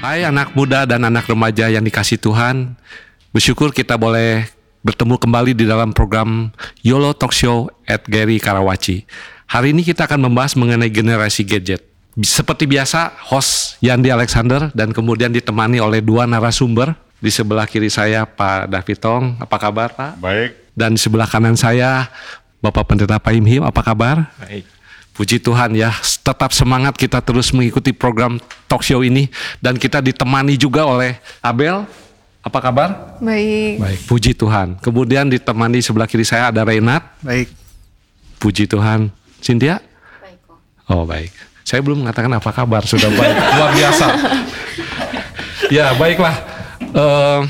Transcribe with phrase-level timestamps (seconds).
[0.00, 2.72] Hai anak muda dan anak remaja yang dikasih Tuhan.
[3.36, 4.48] Bersyukur kita boleh
[4.80, 6.48] bertemu kembali di dalam program
[6.80, 9.04] YOLO Talk Show at Gary Karawaci.
[9.44, 11.84] Hari ini kita akan membahas mengenai generasi gadget.
[12.16, 16.96] Seperti biasa, host Yandi Alexander dan kemudian ditemani oleh dua narasumber.
[17.20, 20.16] Di sebelah kiri saya Pak David Tong, apa kabar Pak?
[20.16, 20.56] Baik.
[20.72, 22.08] Dan di sebelah kanan saya
[22.64, 24.32] Bapak Pendeta Pak Him, apa kabar?
[24.40, 24.64] Baik.
[25.10, 25.90] Puji Tuhan ya,
[26.22, 28.38] tetap semangat kita terus mengikuti program
[28.70, 29.28] talk show ini
[29.58, 31.84] dan kita ditemani juga oleh Abel.
[32.40, 33.20] Apa kabar?
[33.20, 33.76] Baik.
[33.84, 34.80] Baik, puji Tuhan.
[34.80, 37.04] Kemudian ditemani sebelah kiri saya ada Renat.
[37.20, 37.52] Baik.
[38.40, 39.12] Puji Tuhan.
[39.44, 39.76] Cynthia?
[40.24, 40.56] Baik kok.
[40.88, 41.28] Oh, baik.
[41.68, 43.36] Saya belum mengatakan apa kabar, sudah baik.
[43.60, 44.06] Luar biasa.
[45.68, 46.36] ya, baiklah.
[46.80, 47.40] Eh,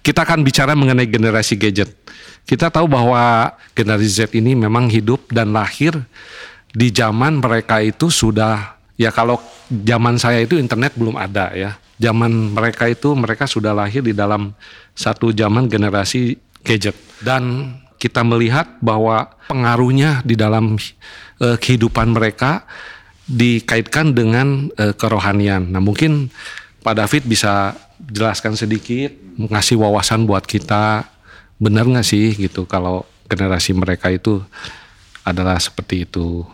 [0.00, 1.92] kita akan bicara mengenai generasi gadget.
[2.44, 5.96] Kita tahu bahwa generasi Z ini memang hidup dan lahir
[6.74, 9.38] di zaman mereka itu sudah ya kalau
[9.70, 11.78] zaman saya itu internet belum ada ya.
[11.94, 14.50] Zaman mereka itu mereka sudah lahir di dalam
[14.98, 16.34] satu zaman generasi
[16.66, 20.74] gadget dan kita melihat bahwa pengaruhnya di dalam
[21.38, 22.66] eh, kehidupan mereka
[23.30, 25.70] dikaitkan dengan eh, kerohanian.
[25.70, 26.34] Nah, mungkin
[26.84, 31.08] Pak David bisa jelaskan sedikit, ngasih wawasan buat kita,
[31.56, 34.42] benar nggak sih gitu kalau generasi mereka itu
[35.24, 36.44] adalah seperti itu.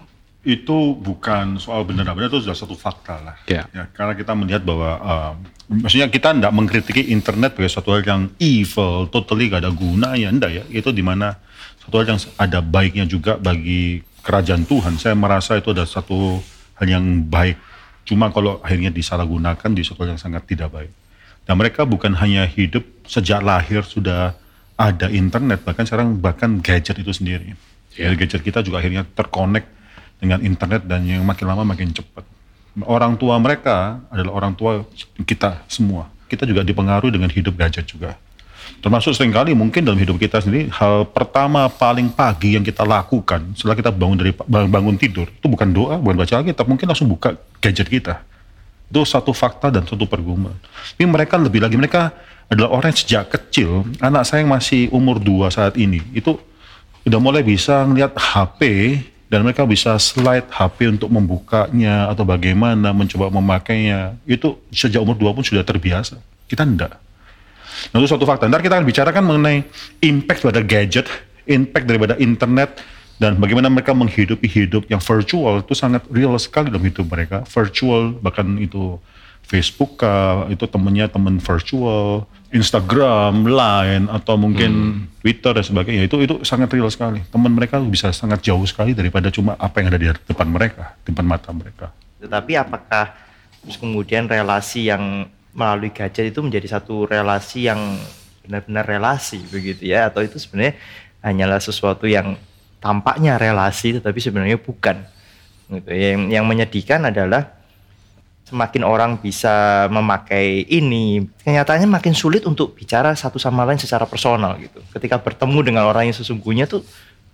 [0.41, 3.37] Itu bukan soal benar dan benar itu sudah satu fakta lah.
[3.45, 3.69] Ya.
[3.93, 5.33] karena kita melihat bahwa uh,
[5.69, 10.51] maksudnya kita tidak mengkritiki internet sebagai suatu hal yang evil, totally gak ada gunanya, enggak
[10.51, 10.65] ya.
[10.73, 11.37] Itu di mana
[11.85, 14.97] satu hal yang ada baiknya juga bagi kerajaan Tuhan.
[14.97, 16.41] Saya merasa itu ada satu
[16.81, 17.61] hal yang baik.
[18.09, 20.93] Cuma kalau akhirnya disalahgunakan di suatu hal yang sangat tidak baik.
[21.45, 24.37] Dan mereka bukan hanya hidup sejak lahir sudah
[24.81, 27.53] ada internet, bahkan sekarang bahkan gadget itu sendiri.
[27.99, 28.17] Ya.
[28.17, 29.80] Gadget kita juga akhirnya terkonek
[30.21, 32.23] dengan internet dan yang makin lama makin cepat.
[32.87, 34.87] Orang tua mereka adalah orang tua
[35.27, 36.07] kita semua.
[36.31, 38.15] Kita juga dipengaruhi dengan hidup gadget juga.
[38.79, 43.53] Termasuk sering kali mungkin dalam hidup kita sendiri hal pertama paling pagi yang kita lakukan
[43.59, 47.35] setelah kita bangun dari bangun tidur itu bukan doa, bukan baca Alkitab, mungkin langsung buka
[47.59, 48.23] gadget kita.
[48.87, 50.57] Itu satu fakta dan satu pergumulan.
[50.95, 52.15] Tapi mereka lebih lagi mereka
[52.47, 56.35] adalah orang yang sejak kecil, anak saya yang masih umur dua saat ini, itu
[57.05, 58.61] udah mulai bisa ngeliat HP
[59.31, 64.19] dan mereka bisa slide HP untuk membukanya atau bagaimana mencoba memakainya.
[64.27, 66.19] Itu sejak umur dua pun sudah terbiasa.
[66.51, 66.99] Kita enggak.
[67.95, 69.63] Nah itu suatu fakta nanti kita akan bicarakan mengenai
[70.03, 71.07] impact pada gadget
[71.47, 72.83] impact daripada internet
[73.23, 77.47] dan bagaimana mereka menghidupi hidup yang virtual itu sangat real sekali dalam hidup mereka.
[77.47, 78.99] Virtual bahkan itu
[79.51, 79.99] Facebook
[80.47, 85.23] itu temennya temen virtual Instagram, Line atau mungkin hmm.
[85.27, 87.19] Twitter dan sebagainya itu itu sangat real sekali.
[87.35, 91.11] Teman mereka bisa sangat jauh sekali daripada cuma apa yang ada di depan mereka, di
[91.11, 91.91] depan mata mereka.
[92.23, 93.11] Tetapi apakah
[93.67, 97.99] terus kemudian relasi yang melalui gadget itu menjadi satu relasi yang
[98.47, 100.79] benar-benar relasi begitu ya atau itu sebenarnya
[101.27, 102.39] hanyalah sesuatu yang
[102.79, 105.03] tampaknya relasi tetapi sebenarnya bukan.
[105.71, 105.91] Gitu.
[105.91, 107.60] Yang yang menyedihkan adalah
[108.51, 114.59] semakin orang bisa memakai ini, kenyataannya makin sulit untuk bicara satu sama lain secara personal
[114.59, 114.83] gitu.
[114.91, 116.83] Ketika bertemu dengan orang yang sesungguhnya tuh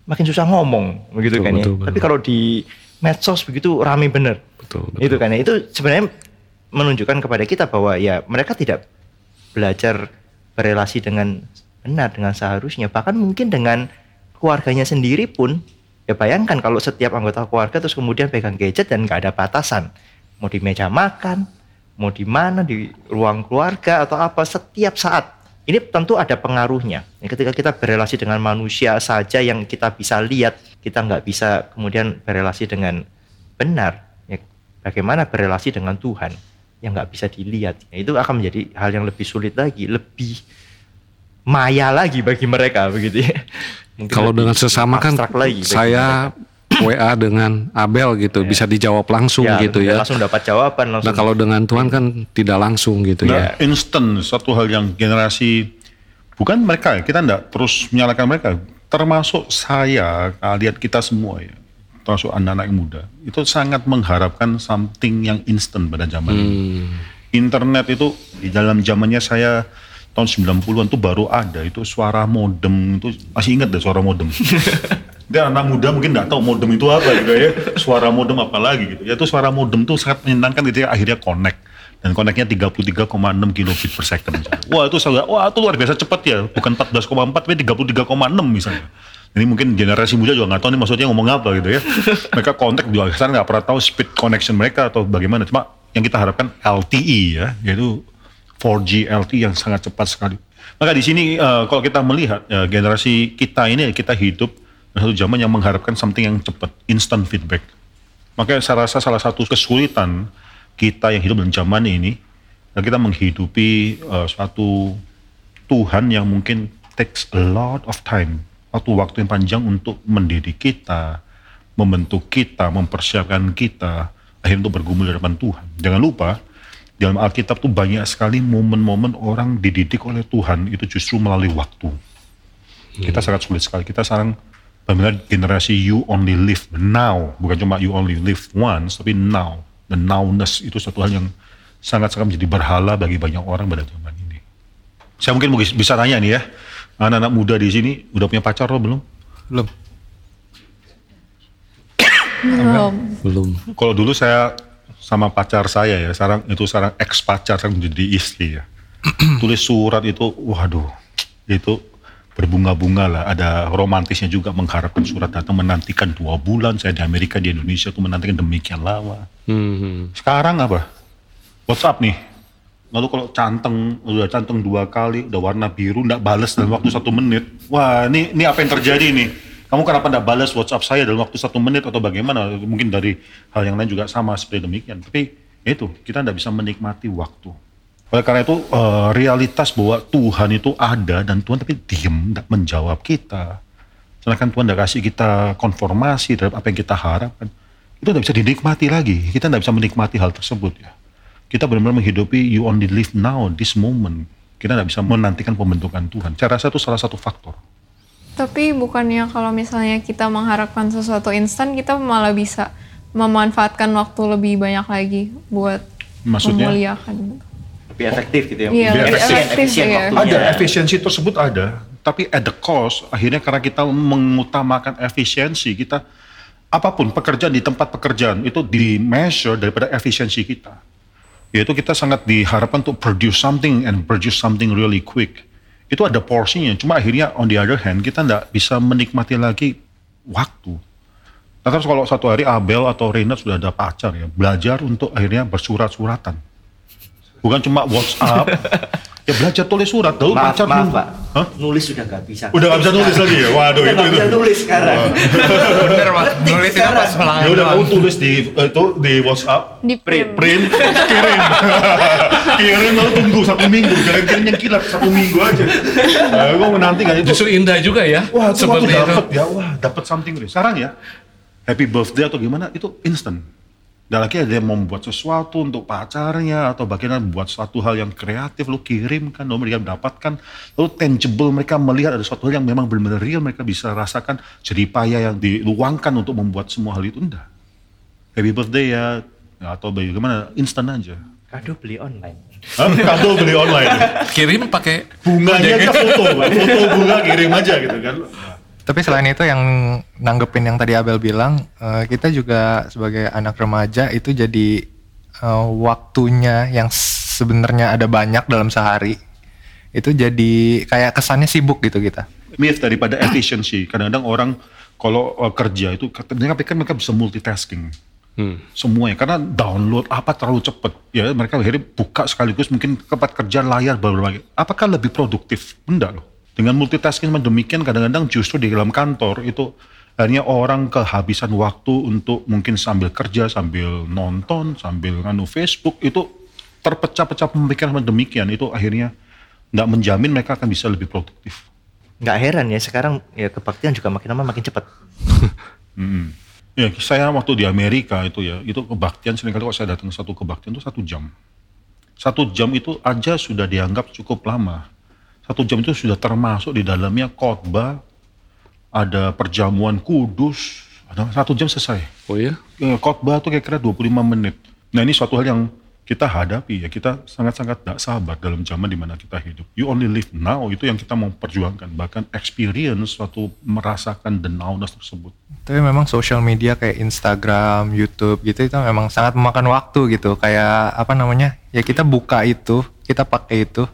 [0.04, 1.64] makin susah ngomong begitu betul, kan ya.
[1.64, 2.68] Betul, Tapi kalau di
[3.00, 4.44] medsos begitu rame bener.
[4.60, 5.00] Betul, betul.
[5.00, 5.38] Itu kan ya.
[5.40, 6.12] Itu sebenarnya
[6.76, 8.84] menunjukkan kepada kita bahwa ya mereka tidak
[9.56, 10.12] belajar
[10.52, 11.40] berelasi dengan
[11.80, 12.92] benar dengan seharusnya.
[12.92, 13.88] Bahkan mungkin dengan
[14.36, 15.64] keluarganya sendiri pun
[16.04, 19.90] ya bayangkan kalau setiap anggota keluarga terus kemudian pegang gadget dan nggak ada batasan
[20.40, 21.48] mau di meja makan,
[21.96, 25.32] mau di mana di ruang keluarga atau apa setiap saat.
[25.66, 27.02] Ini tentu ada pengaruhnya.
[27.18, 32.22] Ya, ketika kita berelasi dengan manusia saja yang kita bisa lihat, kita nggak bisa kemudian
[32.22, 33.02] berelasi dengan
[33.58, 34.06] benar.
[34.30, 34.38] Ya,
[34.86, 36.30] bagaimana berelasi dengan Tuhan
[36.78, 37.82] yang nggak bisa dilihat?
[37.90, 40.38] Ya, itu akan menjadi hal yang lebih sulit lagi, lebih
[41.42, 43.34] maya lagi bagi mereka begitu ya.
[43.98, 46.30] Mungkin Kalau dengan sesama kan lagi saya
[46.84, 48.50] WA dengan Abel gitu yeah.
[48.50, 50.02] bisa dijawab langsung ya, gitu ya.
[50.02, 51.08] Langsung dapat jawaban langsung.
[51.08, 52.04] Nah, kalau dengan Tuhan kan
[52.36, 53.64] tidak langsung gitu nah, ya.
[53.64, 55.72] Instant satu hal yang generasi
[56.36, 58.48] bukan mereka kita tidak terus menyalahkan mereka
[58.92, 61.54] termasuk saya lihat kita semua ya
[62.06, 66.42] termasuk anak-anak yang muda itu sangat mengharapkan something yang instant pada zaman hmm.
[66.44, 66.58] ini.
[67.34, 69.66] Internet itu di dalam zamannya saya
[70.14, 74.30] tahun 90-an tuh baru ada itu suara modem itu masih ingat deh suara modem.
[75.26, 77.50] Dia anak muda mungkin nggak tahu modem itu apa gitu ya.
[77.74, 79.02] Suara modem apa lagi gitu.
[79.02, 81.58] Ya itu suara modem tuh sangat menyenangkan gitu ya akhirnya connect
[81.98, 83.10] dan connectnya 33,6
[83.56, 84.38] kilobit per second.
[84.70, 86.38] Wah itu sangat, wah itu luar biasa cepat ya.
[86.46, 88.06] Bukan 14,4 tapi 33,6
[88.46, 88.86] misalnya.
[89.36, 91.80] Ini mungkin generasi muda juga nggak tahu nih maksudnya ngomong apa gitu ya.
[92.32, 95.44] Mereka kontak juga sekarang nggak pernah tahu speed connection mereka atau bagaimana.
[95.44, 98.00] Cuma yang kita harapkan LTE ya, yaitu
[98.62, 100.36] 4G LTE yang sangat cepat sekali.
[100.80, 104.52] Maka di sini uh, kalau kita melihat uh, generasi kita ini kita hidup
[104.96, 107.60] satu zaman yang mengharapkan something yang cepat, instant feedback.
[108.36, 110.28] Maka saya rasa salah satu kesulitan
[110.76, 112.16] kita yang hidup dalam zaman ini,
[112.72, 114.96] dan kita menghidupi uh, suatu
[115.68, 121.24] Tuhan yang mungkin takes a lot of time, waktu waktu yang panjang untuk mendidik kita,
[121.76, 125.64] membentuk kita, mempersiapkan kita, akhirnya untuk bergumul di hadapan Tuhan.
[125.80, 126.40] Jangan lupa,
[126.96, 131.92] dalam Alkitab tuh banyak sekali momen-momen orang dididik oleh Tuhan itu justru melalui waktu.
[132.96, 133.84] Kita sangat sulit sekali.
[133.84, 134.32] Kita sekarang
[134.94, 139.66] benar generasi you only live now, bukan cuma you only live once, tapi now.
[139.86, 141.26] The nowness itu satu hal yang
[141.78, 144.42] sangat-sangat menjadi berhala bagi banyak orang pada zaman ini.
[145.18, 146.40] Saya mungkin bisa tanya nih ya,
[146.98, 148.98] anak-anak muda di sini udah punya pacar lo belum?
[149.46, 149.66] Belum.
[152.42, 152.94] Belum.
[153.22, 153.48] Belum.
[153.78, 154.58] Kalau dulu saya
[154.98, 158.66] sama pacar saya ya, sekarang itu sekarang ex pacar sekarang menjadi istri ya.
[159.38, 160.90] Tulis surat itu, waduh,
[161.46, 161.78] itu
[162.36, 163.22] berbunga-bunga lah.
[163.26, 166.76] Ada romantisnya juga mengharapkan surat datang menantikan dua bulan.
[166.76, 169.24] Saya di Amerika di Indonesia tuh menantikan demikian lama.
[169.48, 170.12] Hmm.
[170.12, 170.84] Sekarang apa?
[171.64, 172.14] WhatsApp nih.
[172.94, 177.10] Lalu kalau canteng, udah canteng dua kali, udah warna biru, nggak bales dalam waktu satu
[177.10, 177.42] menit.
[177.66, 179.28] Wah, ini ini apa yang terjadi nih?
[179.66, 182.54] Kamu kenapa nggak balas WhatsApp saya dalam waktu satu menit atau bagaimana?
[182.54, 183.18] Mungkin dari
[183.50, 185.02] hal yang lain juga sama seperti demikian.
[185.02, 185.34] Tapi
[185.66, 187.50] ya itu kita nggak bisa menikmati waktu.
[188.14, 193.02] Oleh karena itu uh, realitas bahwa Tuhan itu ada dan Tuhan tapi diem, nggak menjawab
[193.02, 193.58] kita.
[194.22, 197.46] Sedangkan Tuhan nggak kasih kita konformasi terhadap apa yang kita harapkan.
[197.98, 199.18] Itu nggak bisa dinikmati lagi.
[199.34, 200.94] Kita nggak bisa menikmati hal tersebut ya.
[201.46, 204.26] Kita benar-benar menghidupi you only live now, this moment.
[204.58, 206.34] Kita nggak bisa menantikan pembentukan Tuhan.
[206.38, 207.54] Saya rasa itu salah satu faktor.
[208.36, 212.70] Tapi bukannya kalau misalnya kita mengharapkan sesuatu instan, kita malah bisa
[213.16, 215.80] memanfaatkan waktu lebih banyak lagi buat
[216.26, 216.68] Maksudnya?
[216.68, 217.40] memuliakan.
[217.96, 218.70] Lebih efektif gitu ya.
[218.70, 219.96] Iya, lebih efisien, efektif, efisien iya.
[220.12, 220.20] waktunya.
[220.20, 221.66] Ada efisiensi tersebut ada,
[222.04, 226.04] tapi at the cost akhirnya karena kita mengutamakan efisiensi kita
[226.68, 230.76] apa pun pekerjaan di tempat pekerjaan itu di measure daripada efisiensi kita.
[231.56, 235.48] Yaitu kita sangat diharapkan untuk produce something and produce something really quick.
[235.88, 239.80] Itu ada porsinya, cuma akhirnya on the other hand kita nggak bisa menikmati lagi
[240.28, 240.76] waktu.
[241.64, 245.42] Nah terus kalau satu hari Abel atau Rina sudah ada pacar ya, belajar untuk akhirnya
[245.42, 246.38] bersurat-suratan.
[247.38, 248.46] Bukan cuma WhatsApp,
[249.22, 250.14] ya belajar tulis surat.
[250.14, 250.88] Dahulu Maaf, pacar maaf.
[250.88, 251.06] Pak.
[251.30, 251.46] Hah?
[251.56, 252.46] Nulis sudah nggak bisa.
[252.50, 253.48] Udah gak bisa nulis lagi ya?
[253.48, 254.16] Waduh Udah itu nggak itu.
[254.16, 254.98] bisa nulis sekarang.
[255.86, 257.70] Bener mas, nulis itu pas ulangan Ya udah doang.
[257.76, 260.28] kamu tulis di itu di WhatsApp, Di print.
[260.32, 260.64] print,
[261.04, 261.40] kirim,
[262.58, 265.64] kirim lalu tunggu satu minggu, jangan kirim yang kilat satu minggu aja.
[266.26, 267.26] Nah, gue menanti kan itu.
[267.28, 268.26] Justru indah juga ya.
[268.28, 269.06] Wah, itu seperti waktu itu.
[269.12, 270.48] dapat ya, wah dapat something real.
[270.48, 270.96] Sekarang ya,
[271.62, 273.38] happy birthday atau gimana itu instant.
[274.06, 278.70] Dan lagi ada yang membuat sesuatu untuk pacarnya atau bagaimana membuat suatu hal yang kreatif
[278.70, 280.38] lu kirimkan, lalu mereka mendapatkan,
[280.78, 284.86] lalu tangible mereka melihat ada suatu hal yang memang benar-benar real mereka bisa rasakan jerih
[284.86, 287.50] payah yang diluangkan untuk membuat semua hal itu enggak.
[288.38, 289.26] Happy birthday ya,
[289.58, 291.18] atau bagaimana instan aja.
[291.50, 292.38] Kado beli online.
[292.78, 292.90] Hah?
[292.90, 293.90] Kado beli online.
[294.30, 298.14] Kirim pakai Bunganya aja foto, foto bunga kirim aja gitu kan.
[298.86, 299.60] Tapi selain itu yang
[300.22, 304.86] nanggepin yang tadi Abel bilang, eh, kita juga sebagai anak remaja itu jadi
[305.42, 306.86] eh, waktunya yang
[307.36, 309.18] sebenarnya ada banyak dalam sehari.
[309.90, 312.30] Itu jadi kayak kesannya sibuk gitu kita.
[312.56, 313.84] myth daripada efficiency.
[313.84, 314.50] Kadang-kadang orang
[314.96, 317.92] kalau uh, kerja itu mereka pikir mereka bisa multitasking.
[318.36, 318.60] Hmm.
[318.76, 320.92] Semuanya karena download apa terlalu cepat.
[321.12, 324.44] Ya mereka akhirnya buka sekaligus mungkin tempat kerja layar berbagai.
[324.56, 325.76] Apakah lebih produktif?
[325.88, 326.24] Enggak loh.
[326.56, 329.76] Dengan multitasking demikian kadang-kadang justru di dalam kantor itu
[330.16, 336.24] akhirnya orang kehabisan waktu untuk mungkin sambil kerja, sambil nonton, sambil nganu Facebook itu
[336.80, 339.12] terpecah-pecah pemikiran demikian itu akhirnya
[339.68, 341.68] nggak menjamin mereka akan bisa lebih produktif.
[342.24, 344.84] Nggak heran ya sekarang ya kebaktian juga makin lama makin cepat.
[345.96, 346.28] Mm.
[346.76, 350.36] Ya, saya waktu di Amerika itu ya, itu kebaktian sering kali kalau saya datang satu
[350.36, 351.32] kebaktian itu satu jam.
[352.20, 354.84] Satu jam itu aja sudah dianggap cukup lama.
[355.46, 358.02] Satu jam itu sudah termasuk di dalamnya khotbah,
[358.90, 362.02] ada perjamuan kudus, ada satu jam selesai.
[362.26, 362.58] Oh ya?
[362.82, 364.58] Ya, khotbah itu kira-kira 25 menit.
[364.90, 365.60] Nah ini suatu hal yang
[366.06, 369.66] kita hadapi ya, kita sangat-sangat tidak sabar dalam zaman di mana kita hidup.
[369.74, 371.90] You only live now, itu yang kita mau perjuangkan.
[371.98, 375.34] Bahkan experience suatu merasakan the nowness tersebut.
[375.66, 380.38] Tapi memang social media kayak Instagram, YouTube gitu itu memang sangat memakan waktu gitu.
[380.38, 381.58] Kayak apa namanya?
[381.74, 383.90] Ya kita buka itu, kita pakai itu.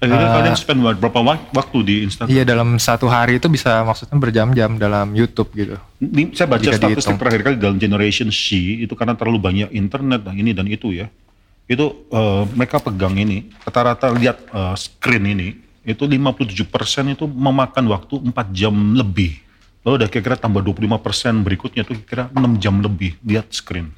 [0.00, 2.32] Akhirnya Eh, kalian spend berapa wak- waktu di Instagram?
[2.32, 5.76] Iya dalam satu hari itu bisa maksudnya berjam-jam dalam YouTube gitu.
[5.98, 7.18] Ini saya baca Jika statistik dihitung.
[7.20, 8.46] terakhir kali dalam generation C
[8.80, 11.08] itu karena terlalu banyak internet dan ini dan itu ya.
[11.66, 15.48] itu eh, mereka pegang ini rata-rata lihat eh, screen ini
[15.82, 16.66] itu 57%
[17.08, 19.38] itu memakan waktu 4 jam lebih.
[19.80, 20.98] Lalu udah kira-kira tambah 25%
[21.40, 23.94] berikutnya itu kira 6 jam lebih lihat screen.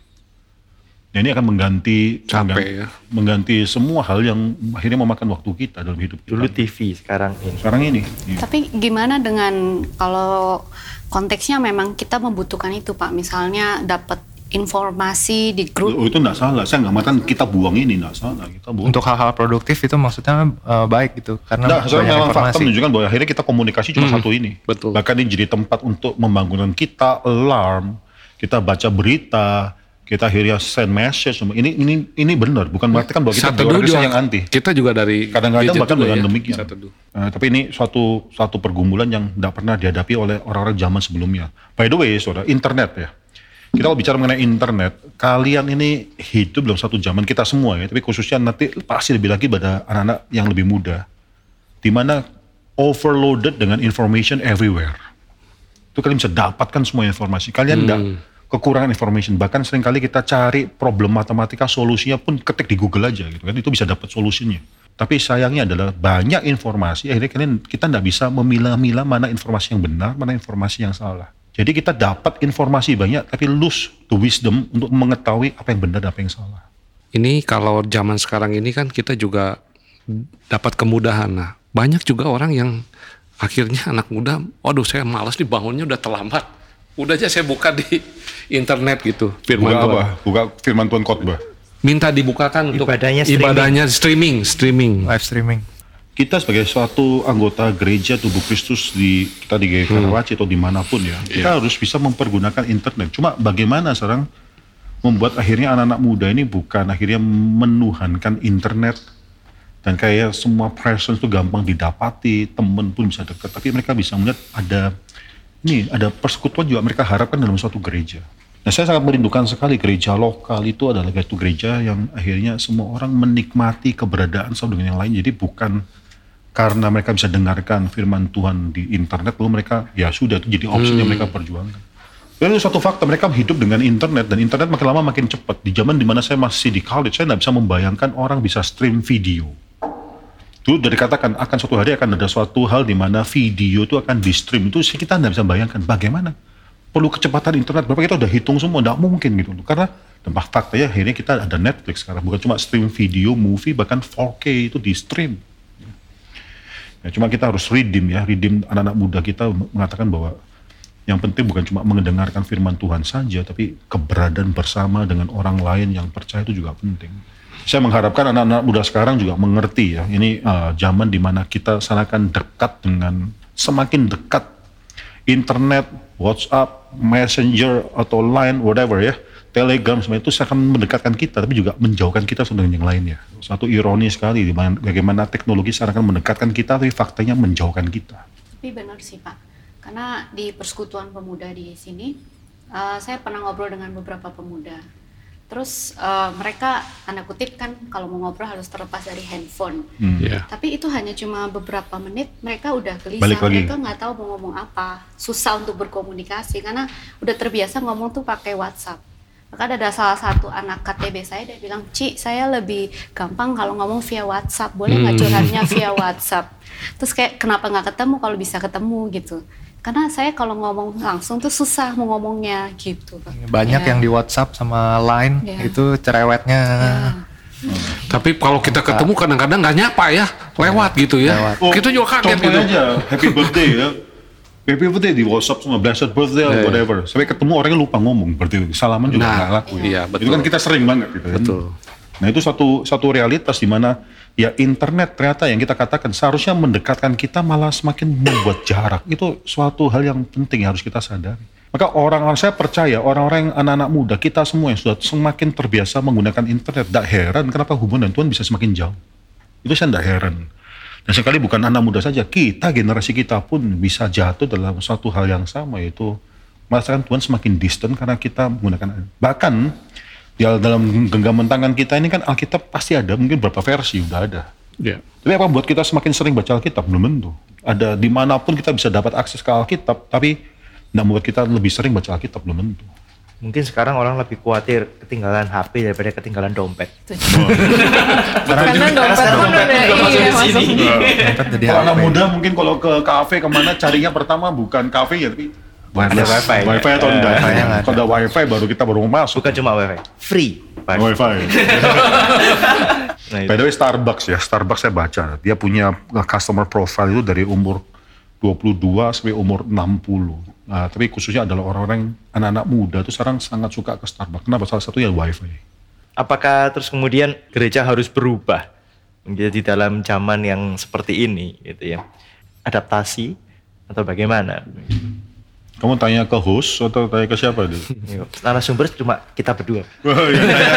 [1.12, 2.86] Nah, ini akan mengganti Capek mengganti, ya.
[3.12, 6.32] mengganti semua hal yang akhirnya memakan waktu kita dalam hidup kita.
[6.32, 7.56] Dulu TV, sekarang ini.
[7.60, 8.00] Sekarang ini.
[8.24, 8.38] iya.
[8.40, 10.64] Tapi gimana dengan kalau
[11.06, 16.64] konteksnya memang kita membutuhkan itu Pak, misalnya dapat informasi di grup Oh, itu enggak salah.
[16.64, 18.48] Saya nggak mengatakan kita buang ini, enggak salah.
[18.48, 18.88] Kita buang.
[18.88, 22.60] Untuk hal-hal produktif itu maksudnya eh, baik gitu karena Nah, soalnya banyak memang fakta informasi.
[22.64, 24.50] menunjukkan bahwa akhirnya kita komunikasi cuma satu ini.
[24.64, 24.92] betul.
[24.92, 27.96] Bahkan ini jadi tempat untuk membangunkan kita alarm,
[28.36, 31.38] kita baca berita, kita akhirnya send message.
[31.38, 31.54] semua.
[31.54, 34.40] Ini ini ini benar, bukan berarti kan bahwa kita Kristen juga, yang anti.
[34.44, 36.56] kita juga dari Kadang-kadang bahkan dengan ya, demikian.
[36.58, 41.48] Eh, tapi ini suatu suatu pergumulan yang tidak pernah dihadapi oleh orang-orang zaman sebelumnya.
[41.78, 43.08] By the way, saudara, internet ya.
[43.72, 48.04] Kita kalau bicara mengenai internet, kalian ini hidup dalam satu zaman kita semua ya, tapi
[48.04, 51.08] khususnya nanti pasti lebih lagi pada anak-anak yang lebih muda,
[51.80, 52.20] di mana
[52.76, 54.92] overloaded dengan information everywhere.
[55.88, 57.48] Itu kalian bisa dapatkan semua informasi.
[57.48, 58.00] Kalian tidak
[58.52, 59.40] kekurangan information.
[59.40, 63.56] Bahkan sering kali kita cari problem matematika solusinya pun ketik di Google aja gitu kan.
[63.56, 64.60] Itu bisa dapat solusinya.
[64.92, 70.12] Tapi sayangnya adalah banyak informasi akhirnya kalian kita tidak bisa memilah-milah mana informasi yang benar,
[70.20, 71.32] mana informasi yang salah.
[71.56, 76.12] Jadi kita dapat informasi banyak tapi lose the wisdom untuk mengetahui apa yang benar dan
[76.12, 76.62] apa yang salah.
[77.12, 79.60] Ini kalau zaman sekarang ini kan kita juga
[80.48, 81.28] dapat kemudahan.
[81.28, 82.70] Nah, banyak juga orang yang
[83.36, 86.44] akhirnya anak muda, waduh saya malas nih bangunnya udah terlambat.
[86.92, 88.04] Udah aja saya buka di
[88.52, 89.92] internet gitu firman Buka Tuhan.
[89.92, 90.02] apa?
[90.20, 91.38] Buka firman Tuhan khotbah.
[91.80, 93.42] Minta dibukakan untuk Ibadahnya streaming.
[93.42, 94.92] ibadahnya streaming, streaming.
[95.04, 95.60] live streaming.
[96.12, 100.84] kita sebagai suatu anggota gereja tubuh Kristus di kita di gereja Karawaci atau di mana
[100.84, 104.28] pun ya kita harus bisa mempergunakan internet cuma bagaimana sekarang
[105.00, 109.00] membuat akhirnya anak-anak muda ini bukan akhirnya menuhankan internet
[109.80, 114.36] dan kayak semua presence itu gampang didapati temen pun bisa dekat tapi mereka bisa melihat
[114.52, 114.92] ada
[115.62, 118.22] ini ada persekutuan juga mereka harapkan dalam suatu gereja
[118.62, 123.10] Nah saya sangat merindukan sekali gereja lokal itu adalah satu gereja yang akhirnya semua orang
[123.10, 125.18] menikmati keberadaan satu dengan yang lain.
[125.18, 125.82] Jadi bukan
[126.54, 130.94] karena mereka bisa dengarkan firman Tuhan di internet lalu mereka ya sudah itu jadi opsi
[130.94, 131.90] yang mereka perjuangkan.
[132.38, 135.58] Dan itu satu fakta mereka hidup dengan internet dan internet makin lama makin cepat.
[135.62, 139.02] Di zaman di mana saya masih di college saya tidak bisa membayangkan orang bisa stream
[139.02, 139.50] video.
[140.62, 144.22] Dulu udah dikatakan akan suatu hari akan ada suatu hal di mana video itu akan
[144.22, 145.82] di stream itu kita tidak bisa bayangkan.
[145.82, 146.38] Bagaimana?
[146.94, 147.88] Perlu kecepatan internet.
[147.90, 148.78] Berapa kita udah hitung semua?
[148.78, 149.66] Tidak mungkin gitu loh.
[149.66, 149.90] Karena
[150.22, 152.22] dampak fakta ya akhirnya kita ada Netflix sekarang.
[152.22, 155.34] Bukan cuma stream video movie bahkan 4K itu di stream
[157.02, 158.22] ya cuma kita harus redeem ya.
[158.22, 160.38] Redeem anak-anak muda kita mengatakan bahwa
[161.02, 166.06] yang penting bukan cuma mendengarkan firman Tuhan saja tapi keberadaan bersama dengan orang lain yang
[166.14, 167.10] percaya itu juga penting
[167.62, 172.30] saya mengharapkan anak-anak muda sekarang juga mengerti ya ini uh, zaman di mana kita sanakan
[172.30, 174.44] dekat dengan semakin dekat
[175.26, 175.86] internet,
[176.18, 179.14] WhatsApp, Messenger atau Line, whatever ya,
[179.52, 183.18] Telegram semua itu akan mendekatkan kita, tapi juga menjauhkan kita dengan yang lainnya.
[183.38, 184.48] Satu ironi sekali,
[184.80, 188.24] bagaimana teknologi sekarang akan mendekatkan kita, tapi faktanya menjauhkan kita.
[188.58, 189.36] Tapi benar sih Pak,
[189.82, 192.14] karena di persekutuan pemuda di sini,
[192.70, 195.01] eh, saya pernah ngobrol dengan beberapa pemuda.
[195.52, 199.84] Terus eh, mereka tanda kutip kan kalau mau ngobrol harus terlepas dari handphone.
[200.00, 200.16] Hmm.
[200.16, 200.48] Ya.
[200.48, 203.52] Tapi itu hanya cuma beberapa menit, mereka udah gelisah, Balik lagi.
[203.60, 206.88] mereka nggak tahu mau ngomong apa, susah untuk berkomunikasi karena
[207.20, 209.12] udah terbiasa ngomong tuh pakai WhatsApp.
[209.52, 214.00] Maka ada salah satu anak KTB saya dia bilang, Ci, saya lebih gampang kalau ngomong
[214.00, 216.48] via WhatsApp, boleh nggak curhatnya via WhatsApp?
[216.96, 219.44] Terus kayak kenapa nggak ketemu kalau bisa ketemu gitu?
[219.82, 223.18] Karena saya kalau ngomong langsung tuh susah mau ngomongnya gitu.
[223.18, 223.50] Pak.
[223.50, 223.88] Banyak Ya.
[223.90, 225.58] yang di WhatsApp sama Line Ya.
[225.66, 226.60] itu cerewetnya
[227.62, 227.70] Ya.
[228.08, 231.38] Tapi kalau kita ketemu kadang-kadang nggak nyapa ya, lewat gitu ya.
[231.38, 231.56] Lewat.
[231.72, 232.58] Kita juga kaget gitu.
[232.58, 233.88] aja, happy birthday ya.
[234.62, 236.62] Happy birthday di WhatsApp semua, blessed birthday, Iya, iya.
[236.62, 236.96] whatever.
[237.02, 239.74] Sampai ketemu orangnya lupa ngomong, berarti salaman juga Nah, nggak laku.
[239.78, 240.30] iya, Itu betul.
[240.30, 241.38] kan kita sering banget gitu kan.
[241.38, 241.62] Betul.
[242.22, 243.98] Nah itu satu satu realitas di mana
[244.38, 249.02] ya internet ternyata yang kita katakan seharusnya mendekatkan kita malah semakin membuat jarak.
[249.10, 251.42] Itu suatu hal yang penting yang harus kita sadari.
[251.74, 256.44] Maka orang-orang saya percaya orang-orang yang anak-anak muda kita semua yang sudah semakin terbiasa menggunakan
[256.46, 258.96] internet, tidak heran kenapa hubungan Tuhan bisa semakin jauh.
[259.66, 260.46] Itu saya tidak heran.
[261.02, 265.26] Dan sekali bukan anak muda saja, kita generasi kita pun bisa jatuh dalam suatu hal
[265.26, 266.14] yang sama yaitu
[266.70, 269.74] merasakan Tuhan semakin distant karena kita menggunakan bahkan
[270.36, 274.42] di dalam genggaman tangan kita ini kan Alkitab pasti ada mungkin berapa versi udah ada.
[274.80, 274.98] Ya.
[275.22, 276.88] Tapi apa buat kita semakin sering baca Alkitab?
[276.88, 277.30] Belum tentu.
[277.62, 280.40] Ada di mana pun kita bisa dapat akses ke Alkitab, tapi
[280.90, 282.84] tidak membuat kita lebih sering baca Alkitab belum tentu.
[283.42, 286.94] Mungkin sekarang orang lebih khawatir ketinggalan HP daripada ketinggalan dompet.
[288.46, 290.84] Karena dompet sekarang pun dompet udah masuk di sini.
[290.86, 290.98] masuk.
[291.26, 295.34] Dompet jadi anak muda mungkin kalau ke kafe ke mana carinya pertama bukan kafe ya
[295.34, 295.50] tapi
[295.92, 296.58] Ada wifi.
[296.64, 297.32] wifi atau Eh, enggak?
[297.36, 297.76] wifi ada.
[297.84, 299.44] Kalau ada wifi baru kita baru mau masuk.
[299.44, 300.52] Bukan cuma wifi, free.
[300.82, 300.96] Pak.
[300.98, 301.34] Wifi.
[303.32, 303.48] Nah.
[303.48, 305.96] By the way Starbucks ya, Starbucks saya baca dia punya
[306.28, 307.80] customer profile itu dari umur
[308.44, 308.76] 22
[309.08, 310.68] sampai umur 60.
[310.68, 314.44] Nah, tapi khususnya adalah orang-orang anak-anak muda itu sekarang sangat suka ke Starbucks.
[314.44, 314.68] Kenapa?
[314.68, 315.48] Salah satu ya wifi.
[316.12, 318.68] Apakah terus kemudian gereja harus berubah
[319.24, 322.04] menjadi dalam zaman yang seperti ini gitu ya?
[322.68, 323.32] Adaptasi
[323.88, 324.60] atau bagaimana?
[325.82, 327.66] Kamu tanya ke host atau tanya ke siapa?
[327.66, 329.82] Yuk, Narasumber cuma kita berdua.
[330.06, 330.70] Wah, ya, tanya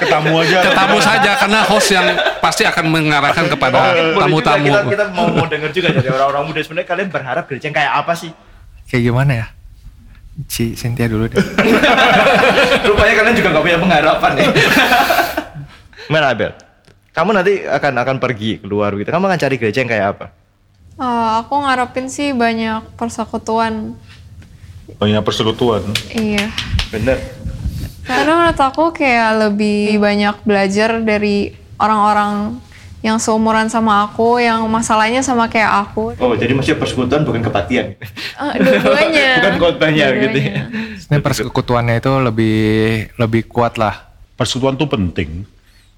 [0.00, 0.58] ketamu aja.
[0.64, 2.06] Ketamu saja karena host yang
[2.40, 4.72] pasti akan mengarahkan kepada tamu-tamu.
[4.72, 7.92] Kita, kita mau, mau dengar juga dari orang-orang muda sebenarnya kalian berharap gereja yang kayak
[8.00, 8.32] apa sih?
[8.88, 9.46] Kayak gimana ya?
[10.48, 11.36] Si Cynthia dulu deh.
[12.88, 14.46] Rupanya kalian juga nggak punya pengharapan ya.
[16.08, 16.50] Gimana Abel?
[17.12, 19.12] Kamu nanti akan akan pergi keluar gitu.
[19.12, 20.26] Kamu akan cari gereja yang kayak apa?
[20.96, 24.00] Eh, aku ngarepin sih banyak persekutuan.
[24.96, 25.82] Banyak persekutuan.
[26.14, 26.50] Iya.
[26.94, 27.18] Bener.
[28.06, 31.50] Karena menurut aku kayak lebih banyak belajar dari
[31.82, 32.62] orang-orang
[33.04, 36.14] yang seumuran sama aku, yang masalahnya sama kayak aku.
[36.18, 37.94] Oh, jadi maksudnya persekutuan bukan kebaktian.
[37.98, 39.30] Eh, dua-duanya.
[39.42, 40.62] Bukan khotbahnya gitu ya.
[40.98, 42.58] Sebenarnya persekutuannya itu lebih
[43.14, 44.10] lebih kuat lah.
[44.34, 45.30] Persekutuan itu penting,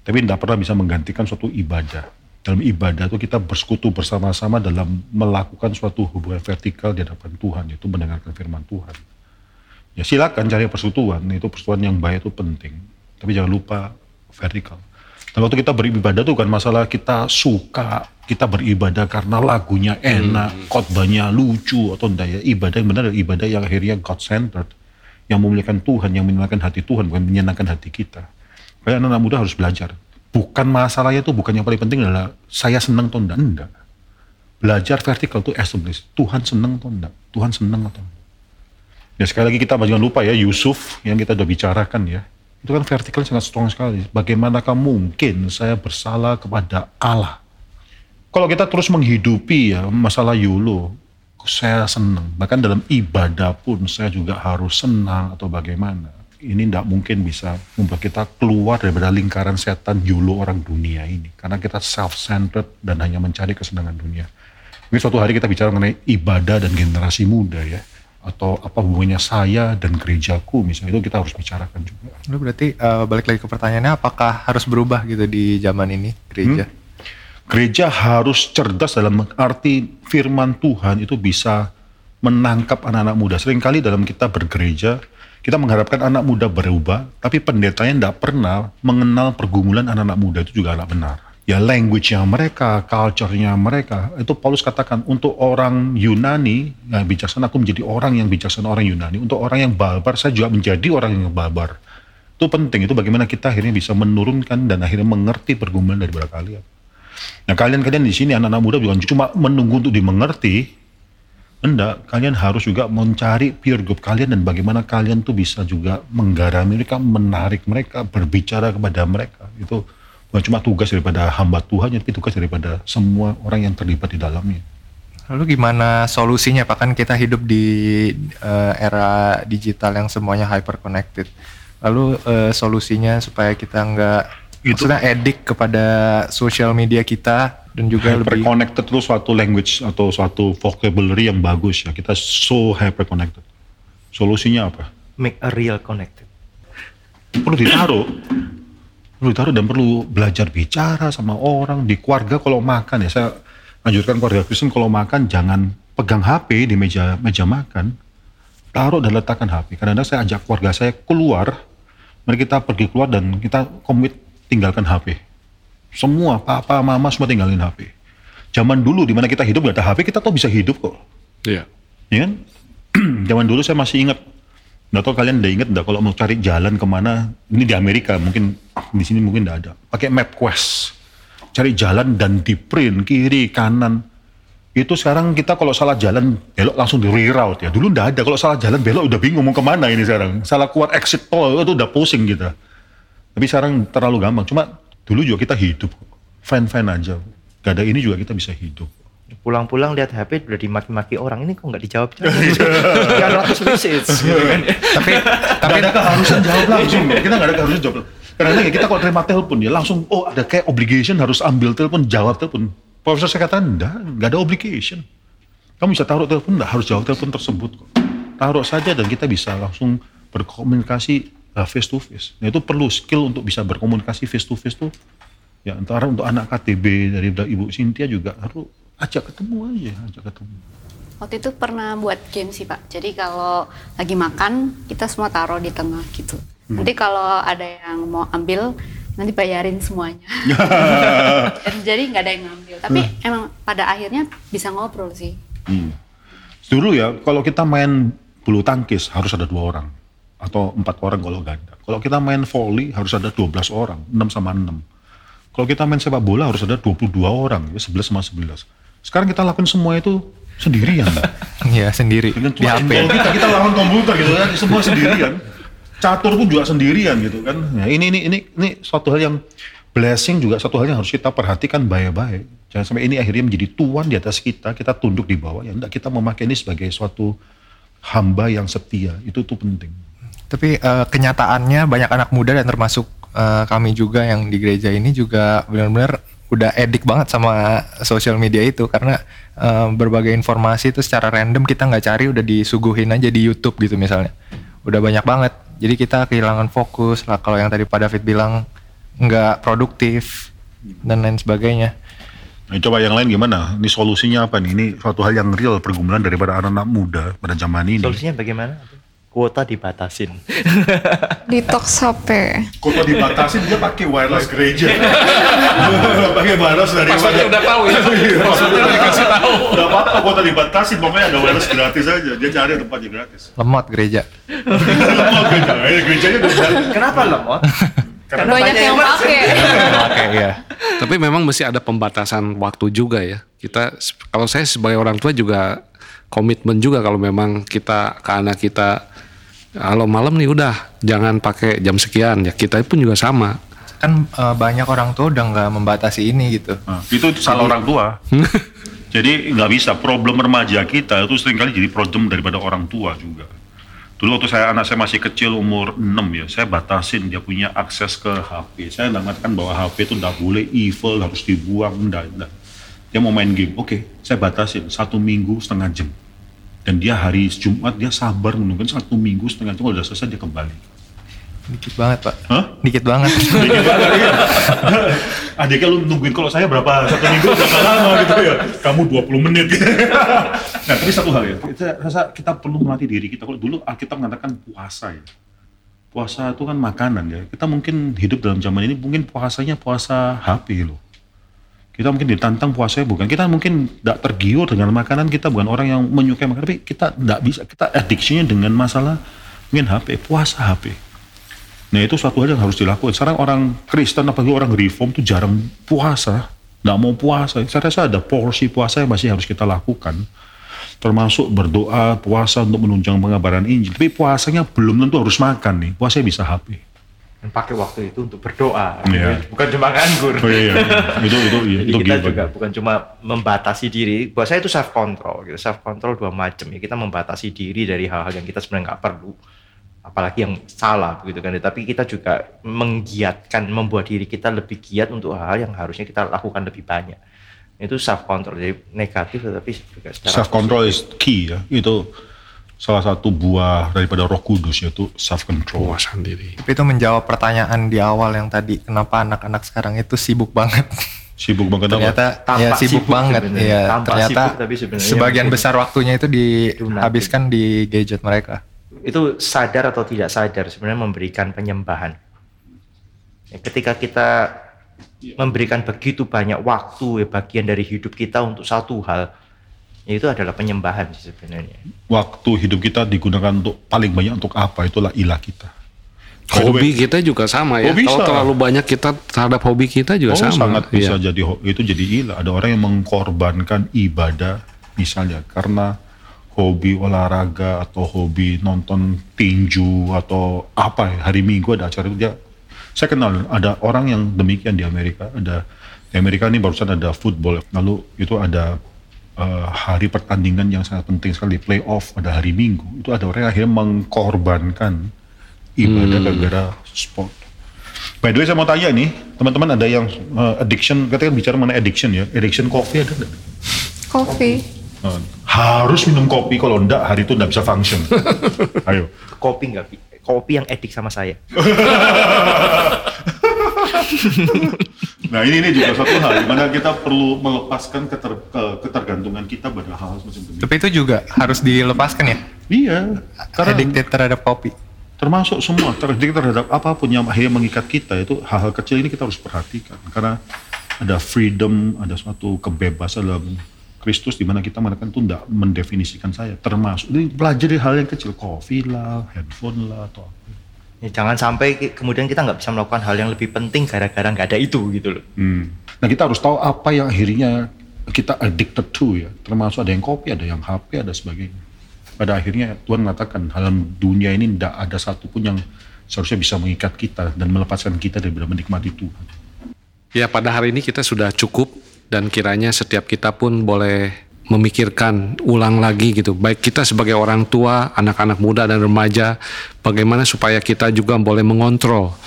[0.05, 2.18] tapi tidak pernah bisa menggantikan suatu ibadah.
[2.39, 7.87] Dalam ibadah itu kita bersekutu bersama-sama dalam melakukan suatu hubungan vertikal di hadapan Tuhan, yaitu
[7.91, 8.95] mendengarkan firman Tuhan.
[9.93, 12.79] Ya silakan cari persekutuan, itu persekutuan yang baik itu penting.
[13.19, 13.91] Tapi jangan lupa
[14.31, 14.79] vertikal.
[15.29, 21.29] Dan waktu kita beribadah itu kan masalah kita suka, kita beribadah karena lagunya enak, khotbahnya
[21.29, 22.39] lucu atau enggak ya.
[22.41, 24.69] Ibadah yang benar adalah ibadah yang akhirnya God-centered.
[25.29, 28.25] Yang memuliakan Tuhan, yang menyenangkan hati Tuhan, bukan menyenangkan hati kita.
[28.81, 29.93] Kayak anak-anak muda harus belajar.
[30.29, 33.37] Bukan masalahnya itu, bukan yang paling penting adalah saya senang atau enggak.
[33.41, 33.69] Enggak.
[34.59, 36.05] Belajar vertikal itu establish.
[36.13, 37.13] Tuhan senang atau enggak?
[37.33, 38.19] Tuhan senang atau enggak?
[39.19, 42.21] Ya sekali lagi kita jangan lupa ya Yusuf yang kita udah bicarakan ya.
[42.63, 44.03] Itu kan vertikal sangat strong sekali.
[44.11, 47.39] Bagaimanakah mungkin saya bersalah kepada Allah?
[48.29, 50.93] Kalau kita terus menghidupi ya masalah YOLO,
[51.47, 52.29] saya senang.
[52.35, 56.18] Bahkan dalam ibadah pun saya juga harus senang atau bagaimana.
[56.39, 61.35] Ini tidak mungkin bisa membuat kita keluar daripada lingkaran setan YOLO orang dunia ini.
[61.35, 64.23] Karena kita self-centered dan hanya mencari kesenangan dunia.
[64.87, 67.83] Mungkin suatu hari kita bicara mengenai ibadah dan generasi muda ya.
[68.23, 72.15] Atau apa hubungannya saya dan gerejaku misalnya itu kita harus bicarakan juga.
[72.31, 76.71] Lu berarti eh, balik lagi ke pertanyaannya apakah harus berubah gitu di zaman ini gereja?
[77.49, 81.73] Gereja harus cerdas dalam arti firman Tuhan itu bisa
[82.23, 83.35] menangkap anak-anak muda.
[83.39, 84.99] Seringkali dalam kita bergereja,
[85.39, 90.75] kita mengharapkan anak muda berubah, tapi pendetanya tidak pernah mengenal pergumulan anak-anak muda itu juga
[90.75, 91.17] tidak benar.
[91.49, 97.81] Ya language-nya mereka, culture-nya mereka, itu Paulus katakan untuk orang Yunani yang bijaksana, aku menjadi
[97.81, 99.17] orang yang bijaksana orang Yunani.
[99.17, 101.81] Untuk orang yang barbar, saya juga menjadi orang yang barbar.
[102.37, 106.61] Itu penting, itu bagaimana kita akhirnya bisa menurunkan dan akhirnya mengerti pergumulan daripada kalian.
[107.49, 110.78] Nah kalian-kalian di sini anak-anak muda bukan cuma menunggu untuk dimengerti,
[111.59, 112.07] enggak.
[112.07, 116.95] Kalian harus juga mencari peer group kalian dan bagaimana kalian tuh bisa juga menggarami mereka,
[116.97, 119.47] menarik mereka, berbicara kepada mereka.
[119.59, 119.83] Itu
[120.31, 124.61] bukan cuma tugas daripada hamba Tuhan, tapi tugas daripada semua orang yang terlibat di dalamnya.
[125.29, 126.77] Lalu gimana solusinya Pak?
[126.81, 128.09] Kan kita hidup di
[128.41, 131.29] eh, era digital yang semuanya hyper connected.
[131.85, 134.23] Lalu eh, solusinya supaya kita nggak
[134.59, 135.85] Itu- maksudnya edik kepada
[136.29, 141.39] sosial media kita dan juga hyper lebih connected itu suatu language atau suatu vocabulary yang
[141.39, 141.95] bagus ya.
[141.95, 143.39] Kita so hyper connected.
[144.11, 144.91] Solusinya apa?
[145.15, 146.27] Make a real connected.
[147.29, 148.05] perlu ditaruh
[149.21, 153.27] perlu ditaruh dan perlu belajar bicara sama orang di keluarga kalau makan ya saya
[153.85, 157.93] anjurkan keluarga Kristen kalau makan jangan pegang HP di meja meja makan
[158.73, 161.53] taruh dan letakkan HP kadang-kadang saya ajak keluarga saya keluar
[162.25, 164.17] mari kita pergi keluar dan kita komit
[164.49, 165.15] tinggalkan HP
[165.93, 167.93] semua papa mama semua tinggalin HP
[168.49, 170.97] zaman dulu di mana kita hidup gak ada HP kita tuh bisa hidup kok
[171.47, 171.63] Iya.
[172.11, 172.31] ya kan?
[173.29, 174.19] Zaman dulu saya masih ingat,
[174.91, 178.17] nggak tahu kalian udah inget nggak kalau mau cari jalan ke mana, ini di Amerika
[178.19, 178.57] mungkin
[178.91, 180.97] di sini mungkin nggak ada, pakai MapQuest,
[181.53, 184.03] cari jalan dan di print kiri kanan.
[184.69, 187.69] Itu sekarang kita kalau salah jalan belok langsung di reroute ya.
[187.73, 190.41] Dulu nggak ada, kalau salah jalan belok udah bingung mau ke mana ini sekarang.
[190.45, 192.53] Salah keluar exit tol itu udah pusing kita.
[193.39, 194.43] Tapi sekarang terlalu gampang.
[194.43, 195.95] Cuma dulu juga kita hidup,
[196.43, 197.15] fine aja.
[197.63, 198.91] Gak ada ini juga kita bisa hidup.
[199.39, 204.65] pulang-pulang lihat HP udah dimaki-maki orang ini kok nggak dijawab sekian ratus message gitu kan
[204.97, 205.11] tapi
[205.61, 207.05] Tapi ada keharusan jawab langsung.
[207.07, 208.03] Kita nggak ada keharusan jawab.
[208.35, 212.03] Karena ya kita kalau terima telepon ya langsung oh ada kayak obligation harus ambil telepon
[212.09, 212.73] jawab telepon.
[213.05, 214.99] Profesor saya katakan enggak, enggak ada obligation.
[215.79, 217.87] Kamu bisa taruh telepon enggak harus jawab telepon tersebut kok.
[218.35, 220.01] Taruh saja dan kita bisa langsung
[220.35, 222.35] berkomunikasi uh, face to face.
[222.37, 224.91] Nah, itu perlu skill untuk bisa berkomunikasi face to face tuh.
[225.65, 228.67] Ya antara untuk anak KTB dari Ibu Cynthia juga harus
[228.99, 230.55] ajak ketemu aja, ajak ketemu.
[231.19, 232.87] Waktu itu pernah buat game sih Pak.
[232.87, 233.67] Jadi kalau
[233.99, 236.39] lagi makan kita semua taruh di tengah gitu.
[236.69, 238.71] Nanti kalau ada yang mau ambil
[239.19, 240.29] nanti bayarin semuanya.
[241.87, 242.77] Jadi nggak ada yang ngambil.
[242.79, 245.35] Tapi emang pada akhirnya bisa ngobrol sih.
[245.67, 245.91] Hmm.
[246.71, 249.98] Dulu ya, kalau kita main bulu tangkis harus ada dua orang
[250.39, 251.75] atau empat orang kalau ganda.
[251.83, 254.79] Kalau kita main volley harus ada 12 orang, 6 sama 6.
[255.51, 258.63] Kalau kita main sepak bola harus ada 22 orang, ya 11 sama 11.
[259.03, 260.23] Sekarang kita lakukan semua itu
[260.55, 261.11] sendirian.
[261.75, 262.87] ya sendiri Dengan di cuma HP.
[262.87, 265.33] handphone kita, kita lawan komputer gitu kan, semua sendirian.
[265.99, 267.59] Catur pun juga sendirian gitu kan.
[267.75, 269.35] Nah, ini ini ini ini suatu hal yang
[269.91, 272.47] blessing juga satu hal yang harus kita perhatikan baik-baik.
[272.71, 275.67] Jangan sampai ini akhirnya menjadi tuan di atas kita, kita tunduk di bawah.
[275.67, 277.35] Ya enggak, kita memakai ini sebagai suatu
[278.15, 279.17] hamba yang setia.
[279.27, 279.91] Itu tuh penting.
[280.49, 283.05] Tapi eh, kenyataannya banyak anak muda dan termasuk
[283.37, 288.65] eh, kami juga yang di gereja ini juga benar-benar udah edik banget sama sosial media
[288.65, 289.21] itu karena
[289.53, 293.93] eh, berbagai informasi itu secara random kita nggak cari udah disuguhin aja di YouTube gitu
[293.95, 294.33] misalnya.
[294.81, 295.53] Udah banyak banget.
[295.79, 298.65] Jadi kita kehilangan fokus lah kalau yang tadi Pak David bilang
[299.21, 300.49] nggak produktif
[301.05, 301.93] dan lain sebagainya.
[302.69, 303.77] Nah, coba yang lain gimana?
[303.81, 304.71] Ini solusinya apa nih?
[304.77, 308.05] Ini suatu hal yang real pergumulan daripada anak-anak muda pada zaman ini.
[308.05, 308.77] solusinya bagaimana
[309.39, 310.35] kuota dibatasin
[311.51, 312.29] Detox HP.
[312.83, 314.85] Kota dibatasi dia pakai wireless gereja.
[316.37, 317.99] pakai wireless dari Maksudnya udah tahu ya.
[318.51, 319.51] Maksudnya udah dikasih tahu.
[319.73, 322.31] Udah apa-apa kota dibatasi, pokoknya ada wireless gratis aja.
[322.37, 323.41] Dia cari tempatnya gratis.
[323.55, 324.21] Lemot gereja.
[324.45, 326.51] Oh, gereja, eh, gerejanya udah
[326.93, 327.61] kenapa lemot
[328.29, 329.39] Banyak yang pakai.
[330.05, 330.51] Oke ya.
[331.01, 333.41] Tapi memang mesti ada pembatasan waktu juga ya.
[333.57, 333.97] Kita
[334.29, 335.81] kalau saya sebagai orang tua juga
[336.29, 339.09] komitmen juga kalau memang kita ke anak kita
[339.79, 343.55] kalau malam nih udah jangan pakai jam sekian ya kita pun juga sama.
[344.03, 346.75] Kan eh, banyak orang tua udah nggak membatasi ini gitu.
[346.83, 348.19] Nah, itu salah orang tua.
[349.15, 349.95] jadi nggak bisa.
[349.95, 353.47] Problem remaja kita itu sering kali jadi problem daripada orang tua juga.
[354.19, 356.03] Dulu waktu saya anak saya masih kecil umur 6
[356.35, 358.91] ya, saya batasin dia punya akses ke HP.
[358.91, 362.51] Saya nggak mengatakan bahwa HP itu nggak boleh evil, harus dibuang, enggak, enggak.
[363.15, 366.11] Dia mau main game, oke, saya batasin satu minggu setengah jam.
[366.89, 370.41] Dan dia hari Jumat dia sabar menunggu satu minggu setengah jam, kalau udah selesai dia
[370.41, 370.73] kembali.
[371.69, 372.33] Dikit banget pak.
[372.49, 372.65] Hah?
[372.81, 373.29] Dikit banget.
[373.69, 374.31] Dikit banget iya.
[375.61, 378.53] Adiknya lu nungguin kalau saya berapa satu minggu berapa lama gitu ya.
[378.81, 379.85] Kamu 20 menit gitu.
[380.89, 383.45] nah, tapi satu hal ya, kita rasa kita perlu melatih diri kita.
[383.45, 385.21] Kalau dulu Alkitab mengatakan puasa ya.
[386.09, 387.41] Puasa itu kan makanan ya.
[387.53, 390.97] Kita mungkin hidup dalam zaman ini mungkin puasanya puasa HP loh.
[391.99, 393.27] Kita mungkin ditantang puasanya bukan.
[393.27, 395.27] Kita mungkin tidak tergiur dengan makanan.
[395.27, 396.63] Kita bukan orang yang menyukai makanan.
[396.63, 397.67] Tapi kita tidak bisa.
[397.67, 399.19] Kita addiction dengan masalah
[399.67, 400.15] mungkin HP.
[400.23, 400.95] Puasa HP.
[401.91, 403.11] Nah itu suatu hal yang harus dilakukan.
[403.11, 406.47] Sekarang orang Kristen apalagi orang Reform tuh jarang puasa,
[406.87, 407.67] nggak mau puasa.
[407.67, 410.23] Saya rasa ada porsi puasa yang masih harus kita lakukan.
[411.03, 413.91] Termasuk berdoa, puasa untuk menunjang pengabaran Injil.
[413.91, 415.91] Tapi puasanya belum tentu harus makan nih.
[415.99, 416.79] Puasanya bisa HP.
[417.39, 419.47] Dan pakai waktu itu untuk berdoa Iya.
[419.47, 421.23] bukan cuma nganggur Oh iya, iya.
[421.23, 425.47] itu itu iya, itu kita juga bukan cuma membatasi diri, buat saya itu self control
[425.47, 425.55] gitu.
[425.55, 426.79] Self control dua macam ya.
[426.79, 429.31] Kita membatasi diri dari hal-hal yang kita sebenarnya nggak perlu,
[430.03, 431.55] apalagi yang salah begitu kan.
[431.55, 436.67] Tapi kita juga menggiatkan, membuat diri kita lebih giat untuk hal yang harusnya kita lakukan
[436.67, 437.19] lebih banyak.
[437.79, 441.63] Itu self control, jadi negatif tetapi juga secara Self control is key ya.
[441.71, 442.11] Itu
[442.79, 445.91] salah satu buah daripada Roh Kudus yaitu self control.
[445.91, 446.55] Puasan diri.
[446.55, 450.87] Tapi itu menjawab pertanyaan di awal yang tadi kenapa anak-anak sekarang itu sibuk banget.
[451.39, 451.95] Sibuk banget apa?
[451.95, 455.73] ternyata Tampak ya sibuk, sibuk banget ya Tampak ternyata sibuk, tapi sebenarnya sebagian mungkin besar
[455.79, 458.67] waktunya itu dihabiskan di gadget mereka
[459.03, 462.19] itu sadar atau tidak sadar sebenarnya memberikan penyembahan.
[463.49, 464.29] Ya, ketika kita
[465.39, 469.38] memberikan begitu banyak waktu ya, bagian dari hidup kita untuk satu hal, ya
[470.09, 471.77] itu adalah penyembahan sih sebenarnya.
[472.09, 474.89] Waktu hidup kita digunakan untuk paling banyak untuk apa?
[474.89, 475.69] Itulah ilah kita.
[476.49, 477.93] Hobi kita juga sama ya.
[477.93, 478.09] Oh, bisa.
[478.09, 480.57] Kalau terlalu banyak kita terhadap hobi kita juga Oh, sama.
[480.65, 481.29] sangat bisa Iya.
[481.29, 482.35] jadi itu jadi ilah.
[482.41, 484.65] Ada orang yang mengkorbankan ibadah
[484.97, 486.01] misalnya karena
[486.57, 492.33] hobi olahraga atau hobi nonton tinju atau apa ya, hari Minggu ada acara itu dia
[492.91, 495.63] saya kenal ada orang yang demikian di Amerika ada
[496.09, 498.75] di Amerika ini barusan ada football lalu itu ada
[499.39, 503.51] eh, hari pertandingan yang sangat penting sekali playoff pada hari Minggu itu ada orang yang
[503.55, 504.93] akhirnya mengkorbankan
[505.79, 507.31] ibadah gara-gara sport.
[508.19, 509.07] By the way saya mau tanya nih
[509.39, 513.31] teman-teman ada yang eh, addiction kita kan bicara mengenai addiction ya addiction coffee ada nggak?
[514.11, 514.59] Coffee.
[514.99, 518.03] Eh, harus minum kopi kalau enggak hari itu enggak bisa function.
[518.89, 519.07] Ayo.
[519.39, 519.85] Kopi nggak?
[519.87, 519.95] Pi?
[520.19, 521.39] Kopi yang edik sama saya.
[525.29, 529.69] Nah ini ini juga satu hal di mana kita perlu melepaskan keter- ke- ketergantungan kita
[529.69, 530.51] pada hal semacam itu.
[530.57, 532.37] Tapi itu juga harus dilepaskan ya.
[532.67, 532.99] Iya,
[533.51, 534.69] karena Addicted terhadap kopi.
[535.15, 539.27] termasuk semua terjadi terhadap apa pun yang akhirnya mengikat kita itu hal-hal kecil ini kita
[539.27, 540.39] harus perhatikan karena
[540.95, 543.43] ada freedom, ada suatu kebebasan dalam
[543.99, 548.31] Kristus di mana kita mengatakan itu tidak mendefinisikan saya termasuk ini pelajari hal yang kecil
[548.31, 550.38] kopi lah, handphone lah atau apa.
[550.99, 554.51] Ya, jangan sampai ke- kemudian kita nggak bisa melakukan hal yang lebih penting gara-gara nggak
[554.51, 555.23] ada itu gitu loh.
[555.39, 555.71] Hmm.
[556.03, 557.71] Nah kita harus tahu apa yang akhirnya
[558.11, 559.31] kita addicted to ya.
[559.47, 561.61] Termasuk ada yang kopi, ada yang HP, ada sebagainya.
[562.19, 565.57] Pada akhirnya Tuhan mengatakan dalam dunia ini tidak ada satupun yang
[566.03, 569.25] seharusnya bisa mengikat kita dan melepaskan kita daripada menikmati Tuhan.
[570.11, 571.71] Ya pada hari ini kita sudah cukup
[572.11, 574.11] dan kiranya setiap kita pun boleh
[574.49, 576.33] memikirkan ulang lagi gitu.
[576.33, 579.37] Baik kita sebagai orang tua, anak-anak muda dan remaja,
[579.85, 582.17] bagaimana supaya kita juga boleh mengontrol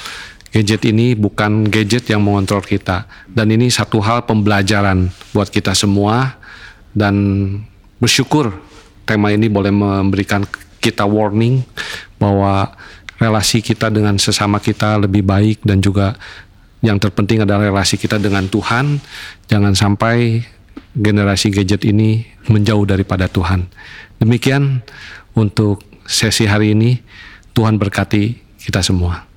[0.53, 3.09] gadget ini bukan gadget yang mengontrol kita.
[3.27, 6.39] Dan ini satu hal pembelajaran buat kita semua
[6.95, 7.17] dan
[7.99, 8.53] bersyukur
[9.09, 10.45] tema ini boleh memberikan
[10.79, 11.65] kita warning
[12.21, 12.71] bahwa
[13.17, 16.15] relasi kita dengan sesama kita lebih baik dan juga
[16.83, 18.99] yang terpenting adalah relasi kita dengan Tuhan.
[19.47, 20.43] Jangan sampai
[20.93, 23.69] generasi gadget ini menjauh daripada Tuhan.
[24.21, 24.85] Demikian
[25.35, 27.01] untuk sesi hari ini.
[27.53, 29.32] Tuhan berkati kita semua.